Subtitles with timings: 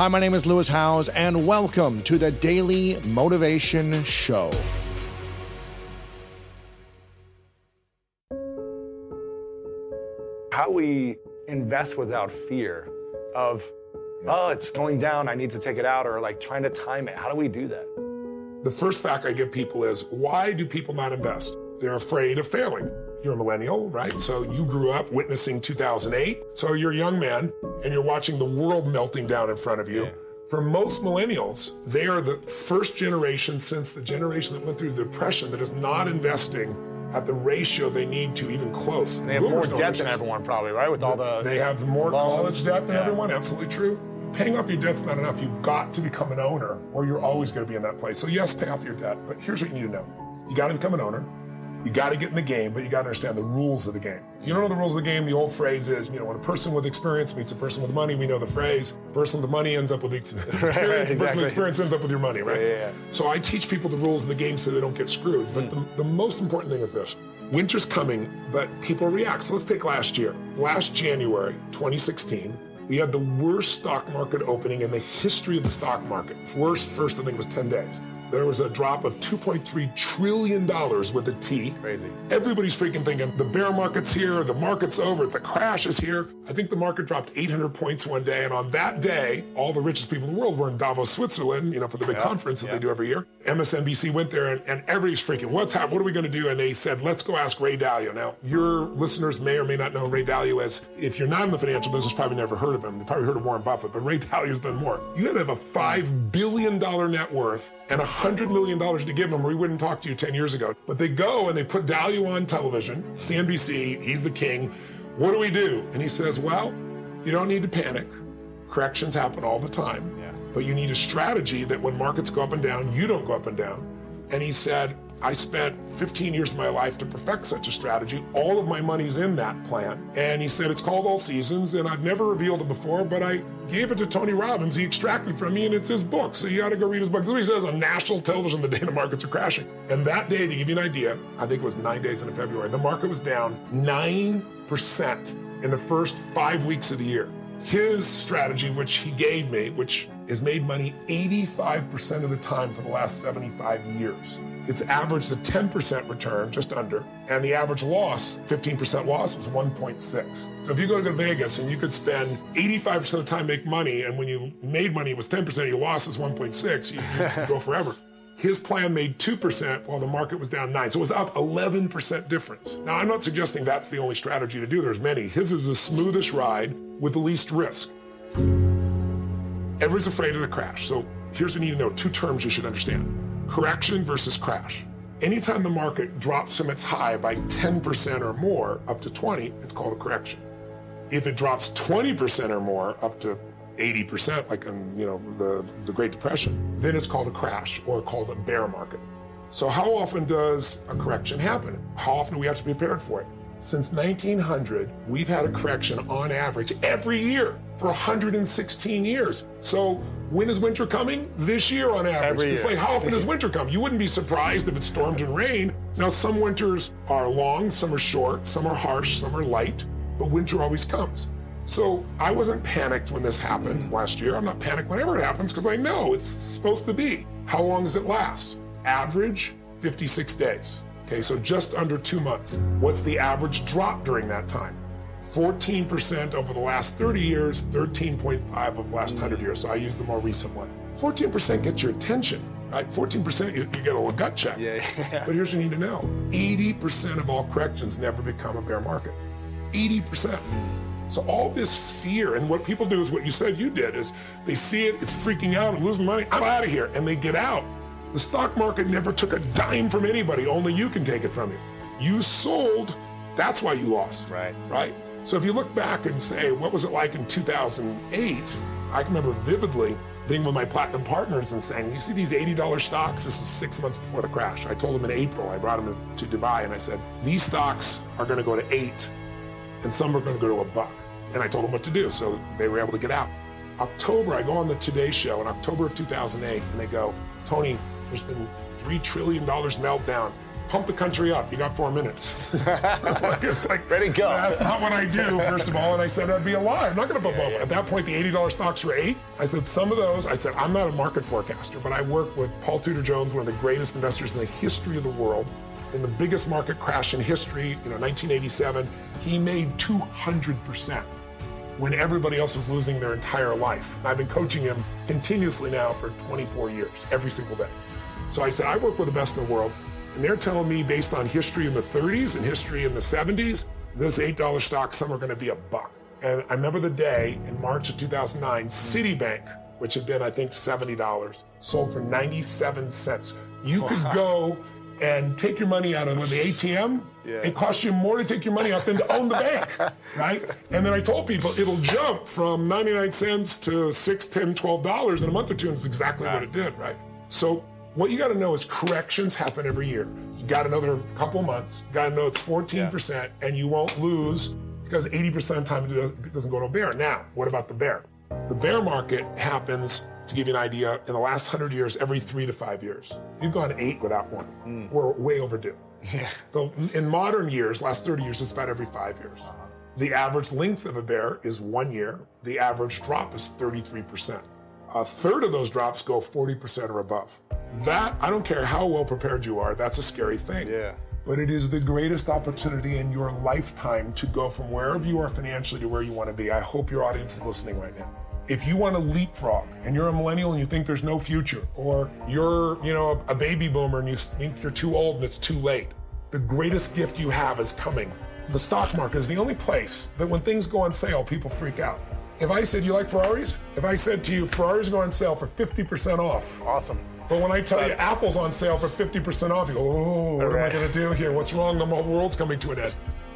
[0.00, 4.50] Hi, my name is Lewis Howes, and welcome to the Daily Motivation Show.
[10.52, 11.18] How we
[11.48, 12.88] invest without fear
[13.36, 13.62] of,
[14.26, 17.06] oh, it's going down, I need to take it out, or like trying to time
[17.06, 17.14] it.
[17.14, 17.84] How do we do that?
[18.64, 21.58] The first fact I give people is why do people not invest?
[21.78, 22.90] They're afraid of failing.
[23.22, 24.18] You're a millennial, right?
[24.18, 26.42] So you grew up witnessing 2008.
[26.54, 27.52] So you're a young man
[27.84, 30.04] and you're watching the world melting down in front of you.
[30.04, 30.10] Yeah.
[30.48, 35.04] For most millennials, they are the first generation since the generation that went through the
[35.04, 36.74] depression that is not investing
[37.14, 39.18] at the ratio they need to, even close.
[39.18, 40.90] And they have more Boomers don't debt than everyone, probably, right?
[40.90, 42.36] With all the They have more loans.
[42.36, 43.02] college debt than Yeah.
[43.02, 43.30] everyone.
[43.30, 44.00] Absolutely true.
[44.32, 45.40] Paying off your debt's not enough.
[45.42, 48.16] You've got to become an owner, or you're always going to be in that place.
[48.18, 50.06] So yes, pay off your debt, but here's what you need to know:
[50.48, 51.24] you got to become an owner.
[51.84, 53.94] You got to get in the game, but you got to understand the rules of
[53.94, 54.22] the game.
[54.40, 56.26] If you don't know the rules of the game, the old phrase is, you know,
[56.26, 59.40] when a person with experience meets a person with money, we know the phrase: person
[59.40, 61.10] with money ends up with ex- experience.
[61.10, 62.60] The person with experience ends up with your money, right?
[62.60, 62.92] Yeah, yeah, yeah.
[63.10, 65.52] So I teach people the rules of the game so they don't get screwed.
[65.54, 67.16] But the, the most important thing is this.
[67.50, 69.44] Winter's coming, but people react.
[69.44, 70.34] So let's take last year.
[70.56, 72.56] Last January, 2016,
[72.88, 76.36] we had the worst stock market opening in the history of the stock market.
[76.56, 78.00] Worst first, I think, it was 10 days.
[78.30, 81.70] There was a drop of $2.3 trillion with a T.
[81.80, 82.06] Crazy.
[82.30, 86.28] Everybody's freaking thinking the bear market's here, the market's over, the crash is here.
[86.48, 89.80] I think the market dropped 800 points one day, and on that day, all the
[89.80, 92.22] richest people in the world were in Davos, Switzerland, you know, for the big Yeah,
[92.22, 92.72] conference that yeah.
[92.74, 93.26] they do every year.
[93.46, 95.92] MSNBC went there, and, and everybody's freaking, what's happening?
[95.92, 96.48] What are we going to do?
[96.48, 98.14] And they said, let's go ask Ray Dalio.
[98.14, 101.50] Now, your listeners may or may not know Ray Dalio as, if you're not in
[101.50, 102.98] the financial business, probably never heard of him.
[102.98, 105.00] You probably heard of Warren Buffett, but Ray Dalio's done more.
[105.16, 109.44] You got to have a $5 billion net worth and $100 million to give them,
[109.44, 110.74] or we wouldn't talk to you 10 years ago.
[110.86, 114.74] But they go and they put Dalio on television, CNBC, he's the king.
[115.16, 115.88] What do we do?
[115.92, 116.74] And he says, well,
[117.24, 118.06] you don't need to panic.
[118.68, 120.18] Corrections happen all the time.
[120.18, 120.32] Yeah.
[120.52, 123.32] But you need a strategy that when markets go up and down, you don't go
[123.32, 123.86] up and down.
[124.30, 128.24] And he said, I spent 15 years of my life to perfect such a strategy.
[128.32, 130.10] All of my money's in that plan.
[130.16, 133.42] And he said, it's called All Seasons, and I've never revealed it before, but I
[133.68, 134.74] gave it to Tony Robbins.
[134.74, 136.34] He extracted it from me, and it's his book.
[136.34, 137.20] So you got to go read his book.
[137.20, 139.68] This is what he says on national television the day the markets are crashing.
[139.90, 142.34] And that day, to give you an idea, I think it was nine days into
[142.34, 147.30] February, the market was down 9% in the first five weeks of the year.
[147.64, 152.82] His strategy, which he gave me, which has made money 85% of the time for
[152.82, 154.40] the last 75 years.
[154.66, 160.64] It's averaged a 10% return, just under, and the average loss, 15% loss, was 1.6.
[160.64, 163.66] So if you go to Vegas and you could spend 85% of the time make
[163.66, 167.30] money, and when you made money it was 10%, your loss is 1.6, you, you
[167.34, 167.96] could go forever.
[168.36, 172.28] His plan made 2% while the market was down 9 So it was up 11%
[172.28, 172.76] difference.
[172.84, 174.80] Now, I'm not suggesting that's the only strategy to do.
[174.80, 175.28] There's many.
[175.28, 177.90] His is the smoothest ride with the least risk.
[179.80, 180.86] Everybody's afraid of the crash.
[180.86, 183.16] So here's what you need to know two terms you should understand
[183.48, 184.84] correction versus crash.
[185.22, 189.72] Anytime the market drops from its high by 10% or more up to 20, it's
[189.72, 190.38] called a correction.
[191.10, 193.38] If it drops 20% or more up to
[193.78, 198.02] 80%, like in you know the, the Great Depression, then it's called a crash or
[198.02, 199.00] called a bear market.
[199.48, 201.82] So how often does a correction happen?
[201.96, 203.26] How often do we have to be prepared for it?
[203.60, 209.48] Since 1900, we've had a correction on average every year for 116 years.
[209.60, 209.94] So
[210.28, 211.32] when is winter coming?
[211.38, 212.42] This year on average.
[212.42, 213.68] Every it's like how often does winter come?
[213.68, 215.74] You wouldn't be surprised if it stormed and rained.
[215.96, 219.86] Now some winters are long, some are short, some are harsh, some are light,
[220.18, 221.30] but winter always comes.
[221.64, 223.92] So I wasn't panicked when this happened mm.
[223.92, 224.36] last year.
[224.36, 227.26] I'm not panicked whenever it happens because I know it's supposed to be.
[227.46, 228.58] How long does it last?
[228.84, 230.82] Average 56 days.
[231.06, 232.58] Okay, so just under two months.
[232.78, 234.79] What's the average drop during that time?
[235.32, 239.60] 14% over the last 30 years, 13.5 over the last 100 years.
[239.60, 240.70] So I use the more recent one.
[240.94, 242.86] 14% gets your attention, right?
[242.86, 244.58] 14% you, you get a little gut check.
[244.58, 245.24] Yeah, yeah.
[245.26, 248.80] But here's what you need to know 80% of all corrections never become a bear
[248.80, 249.12] market.
[249.72, 250.40] 80%.
[251.06, 254.12] So all this fear, and what people do is what you said you did, is
[254.44, 257.16] they see it, it's freaking out, I'm losing money, I'm out of here, and they
[257.16, 257.64] get out.
[258.12, 261.50] The stock market never took a dime from anybody, only you can take it from
[261.50, 261.60] you.
[262.00, 262.96] You sold,
[263.36, 264.28] that's why you lost.
[264.28, 264.54] Right.
[264.68, 264.94] Right?
[265.22, 268.58] So if you look back and say, what was it like in 2008?
[268.92, 269.96] I can remember vividly
[270.26, 273.24] being with my platinum partners and saying, you see these $80 stocks?
[273.24, 274.64] This is six months before the crash.
[274.64, 278.02] I told them in April, I brought them to Dubai and I said, these stocks
[278.18, 279.10] are going to go to eight
[279.82, 280.92] and some are going to go to a buck.
[281.34, 282.10] And I told them what to do.
[282.10, 283.28] So they were able to get out.
[283.78, 287.14] October, I go on the Today Show in October of 2008 and they go,
[287.44, 287.78] Tony,
[288.08, 290.32] there's been $3 trillion meltdown.
[290.70, 291.50] Pump the country up.
[291.50, 292.36] You got four minutes.
[292.64, 294.28] like, like, ready go.
[294.30, 295.92] That's not what I do, first of all.
[295.94, 296.88] And I said that'd be a lie.
[296.88, 297.62] I'm not going to pump yeah, up.
[297.62, 299.18] At that point, the $80 stocks were eight.
[299.38, 300.26] I said some of those.
[300.26, 303.46] I said I'm not a market forecaster, but I work with Paul Tudor Jones, one
[303.46, 305.46] of the greatest investors in the history of the world.
[305.92, 308.88] In the biggest market crash in history, you know, 1987,
[309.18, 311.02] he made 200%
[311.78, 313.96] when everybody else was losing their entire life.
[314.06, 317.70] I've been coaching him continuously now for 24 years, every single day.
[318.28, 319.72] So I said, I work with the best in the world.
[320.14, 323.66] And they're telling me based on history in the 30s and history in the 70s,
[323.94, 325.92] this $8 stock, some are going to be a buck.
[326.22, 329.48] And I remember the day in March of 2009, Citibank,
[329.78, 333.34] which had been, I think, $70, sold for 97 cents.
[333.64, 334.58] You could go
[335.00, 337.02] and take your money out of the ATM.
[337.24, 337.36] Yeah.
[337.36, 339.78] It costs you more to take your money out than to own the bank,
[340.16, 340.42] right?
[340.70, 345.22] And then I told people it'll jump from 99 cents to 6, 10, 12 dollars
[345.22, 346.96] in a month or two, and it's exactly what it did, right?
[347.28, 350.08] So what you got to know is corrections happen every year.
[350.38, 351.82] You got another couple months.
[351.92, 353.28] Got to know it's 14%, yeah.
[353.46, 354.54] and you won't lose
[354.84, 356.96] because 80% of the time it doesn't go to a bear.
[356.96, 358.04] Now, what about the bear?
[358.48, 362.20] The bear market happens, to give you an idea, in the last 100 years, every
[362.20, 363.16] three to five years.
[363.42, 364.46] You've gone eight without one.
[364.66, 364.90] Mm.
[364.90, 365.76] We're way overdue.
[366.14, 366.30] Yeah.
[366.52, 369.40] So in modern years, last 30 years, it's about every five years.
[369.40, 369.66] Uh-huh.
[369.96, 372.20] The average length of a bear is one year.
[372.42, 374.44] The average drop is 33%.
[374.94, 377.40] A third of those drops go 40% or above.
[377.84, 380.68] That, I don't care how well prepared you are, that's a scary thing.
[380.68, 380.94] Yeah.
[381.24, 385.28] But it is the greatest opportunity in your lifetime to go from wherever you are
[385.28, 386.50] financially to where you want to be.
[386.50, 388.10] I hope your audience is listening right now.
[388.48, 391.68] If you want to leapfrog and you're a millennial and you think there's no future,
[391.76, 395.38] or you're, you know, a baby boomer and you think you're too old and it's
[395.38, 395.88] too late,
[396.30, 398.12] the greatest gift you have is coming.
[398.48, 401.78] The stock market is the only place that when things go on sale, people freak
[401.78, 402.00] out.
[402.40, 405.36] If I said you like Ferraris, if I said to you Ferraris go on sale
[405.36, 406.60] for 50% off.
[406.62, 406.98] Awesome.
[407.30, 410.46] But when I tell you Apple's on sale for 50% off, you go, oh, what
[410.46, 410.62] right.
[410.62, 411.30] am I going to do here?
[411.30, 411.78] What's wrong?
[411.78, 412.94] The whole world's coming to an end.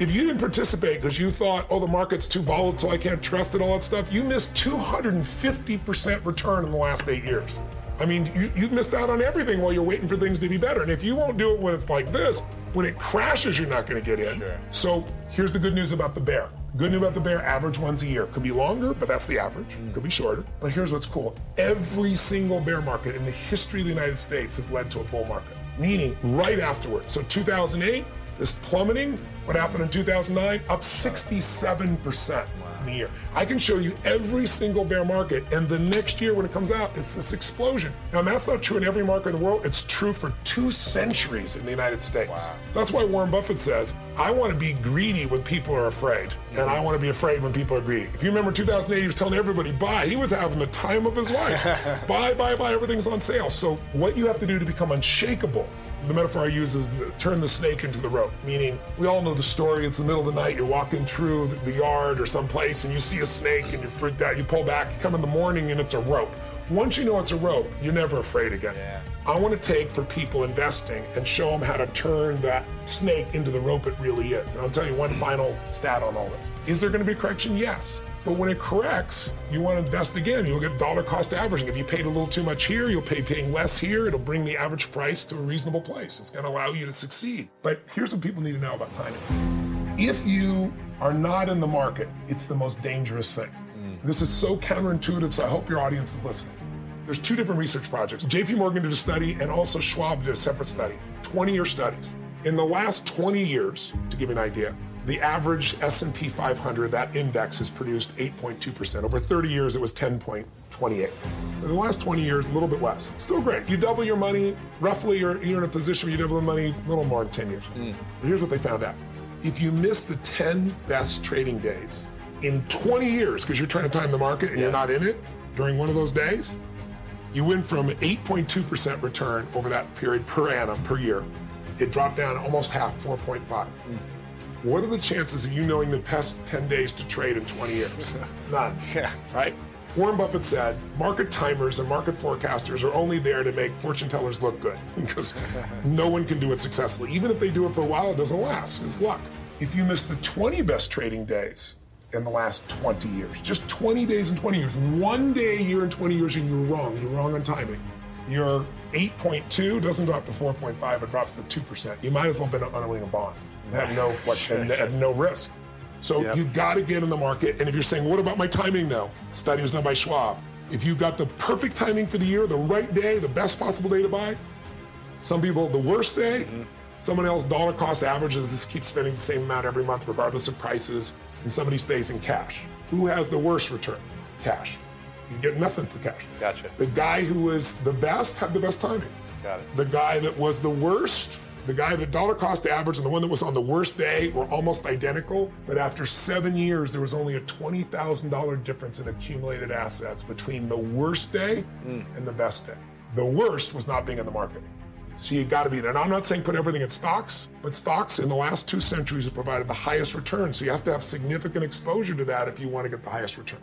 [0.00, 3.54] If you didn't participate because you thought, oh, the market's too volatile, I can't trust
[3.54, 7.56] it, all that stuff, you missed 250% return in the last eight years.
[8.00, 10.58] I mean, you, you missed out on everything while you're waiting for things to be
[10.58, 10.82] better.
[10.82, 12.40] And if you won't do it when it's like this,
[12.72, 14.40] when it crashes, you're not going to get in.
[14.40, 14.60] Sure.
[14.70, 16.50] So here's the good news about the bear.
[16.74, 18.26] Good news about the bear, average ones a year.
[18.26, 19.76] Could be longer, but that's the average.
[19.94, 20.44] Could be shorter.
[20.60, 21.34] But here's what's cool.
[21.56, 25.04] Every single bear market in the history of the United States has led to a
[25.04, 25.56] bull market.
[25.78, 27.12] Meaning right afterwards.
[27.12, 28.04] So 2008,
[28.36, 30.60] this plummeting, what happened in 2009?
[30.68, 32.48] Up 67%
[32.86, 33.10] in a year.
[33.34, 36.70] I can show you every single bear market, and the next year when it comes
[36.70, 37.92] out, it's this explosion.
[38.12, 39.66] Now, that's not true in every market in the world.
[39.66, 42.30] It's true for two centuries in the United States.
[42.30, 42.56] Wow.
[42.70, 46.32] So that's why Warren Buffett says, I want to be greedy when people are afraid,
[46.52, 48.08] and I want to be afraid when people are greedy.
[48.14, 50.06] If you remember 2008, he was telling everybody, buy.
[50.06, 51.62] He was having the time of his life.
[52.08, 52.72] buy, buy, buy.
[52.72, 53.50] Everything's on sale.
[53.50, 55.68] So what you have to do to become unshakable
[56.06, 59.22] the metaphor I use is the, turn the snake into the rope, meaning we all
[59.22, 59.86] know the story.
[59.86, 63.00] It's the middle of the night, you're walking through the, yard or someplace and you
[63.00, 64.38] see a snake and you're freaked out.
[64.38, 66.34] You pull back, you come in the morning and it's a rope.
[66.70, 68.74] Once you know it's a rope, you're never afraid again.
[68.74, 69.00] Yeah.
[69.26, 73.34] I want to take for people investing and show them how to turn that snake
[73.34, 74.54] into the rope it really is.
[74.54, 76.50] And I'll tell you one final stat on all this.
[76.66, 77.56] Is there going to be a correction?
[77.56, 78.00] Yes.
[78.26, 80.44] But when it corrects, you want to invest again.
[80.44, 81.68] You'll get dollar cost averaging.
[81.68, 84.08] If you paid a little too much here, you'll pay paying less here.
[84.08, 86.18] It'll bring the average price to a reasonable place.
[86.18, 87.48] It's going to allow you to succeed.
[87.62, 89.20] But here's what people need to know about timing.
[89.96, 93.54] If you are not in the market, it's the most dangerous thing.
[93.78, 94.02] Mm.
[94.02, 96.56] This is so counterintuitive, so I hope your audience is listening.
[97.04, 98.26] There's two different research projects.
[98.26, 102.16] JP Morgan did a study and also Schwab did a separate study, 20 year studies.
[102.44, 107.14] In the last 20 years, to give you an idea, the average S&P 500, that
[107.14, 109.04] index has produced 8.2%.
[109.04, 111.10] Over 30 years, it was 10.28.
[111.62, 113.12] In the last 20 years, a little bit less.
[113.16, 113.68] Still great.
[113.68, 116.74] You double your money, roughly you're, you're in a position where you double the money
[116.84, 117.62] a little more in 10 years.
[117.76, 117.94] Mm.
[118.20, 118.96] But here's what they found out.
[119.44, 122.08] If you miss the 10 best trading days
[122.42, 125.16] in 20 years, because you're trying to time the market and you're not in it
[125.54, 126.56] during one of those days,
[127.32, 131.24] you went from 8.2% return over that period per annum per year.
[131.78, 133.40] It dropped down almost half, 4.5.
[133.46, 133.68] Mm.
[134.66, 137.72] What are the chances of you knowing the past 10 days to trade in 20
[137.72, 138.12] years?
[138.50, 138.76] None.
[138.92, 139.12] Yeah.
[139.32, 139.54] Right?
[139.94, 144.42] Warren Buffett said market timers and market forecasters are only there to make fortune tellers
[144.42, 145.36] look good because
[145.84, 147.12] no one can do it successfully.
[147.12, 148.82] Even if they do it for a while, it doesn't last.
[148.82, 149.20] It's luck.
[149.60, 151.76] If you miss the 20 best trading days
[152.12, 155.84] in the last 20 years, just 20 days in 20 years, one day a year
[155.84, 157.80] in 20 years, and you're wrong, you're wrong on timing.
[158.28, 162.02] Your 8.2 doesn't drop to 4.5, it drops to 2%.
[162.02, 164.94] You might as well have been owning a bond and have no flex and have
[164.94, 165.52] no risk.
[166.00, 166.36] So yep.
[166.36, 167.60] you've got to get in the market.
[167.60, 169.10] And if you're saying, what about my timing though?
[169.32, 170.38] Study was done by Schwab.
[170.70, 173.90] If you've got the perfect timing for the year, the right day, the best possible
[173.90, 174.36] day to buy,
[175.18, 176.62] some people, the worst day, mm-hmm.
[176.98, 180.58] Someone else dollar cost averages just keeps spending the same amount every month regardless of
[180.58, 182.64] prices, and somebody stays in cash.
[182.90, 184.00] Who has the worst return?
[184.42, 184.76] Cash.
[185.30, 186.24] You get nothing for cash.
[186.40, 186.70] Gotcha.
[186.78, 189.08] The guy who was the best had the best timing.
[189.42, 189.76] Got it.
[189.76, 193.22] The guy that was the worst, the guy the dollar cost average and the one
[193.22, 195.52] that was on the worst day were almost identical.
[195.66, 200.76] But after seven years, there was only a $20,000 difference in accumulated assets between the
[200.76, 202.02] worst day hmm.
[202.14, 202.78] and the best day.
[203.14, 204.62] The worst was not being in the market.
[205.16, 205.90] So you got to be there.
[205.90, 209.24] And I'm not saying put everything in stocks, but stocks in the last two centuries
[209.24, 210.52] have provided the highest return.
[210.52, 213.10] So you have to have significant exposure to that if you want to get the
[213.10, 213.62] highest return.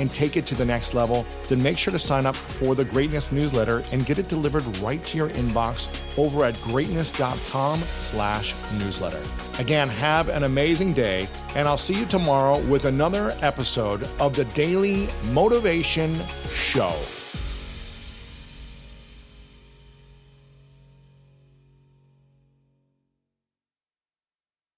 [0.00, 2.84] and take it to the next level, then make sure to sign up for the
[2.84, 9.22] Greatness newsletter and get it delivered right to your inbox over at greatness.com slash newsletter.
[9.58, 14.44] Again, have an amazing day, and I'll see you tomorrow with another episode of the
[14.46, 16.16] Daily Motivation
[16.52, 16.94] Show.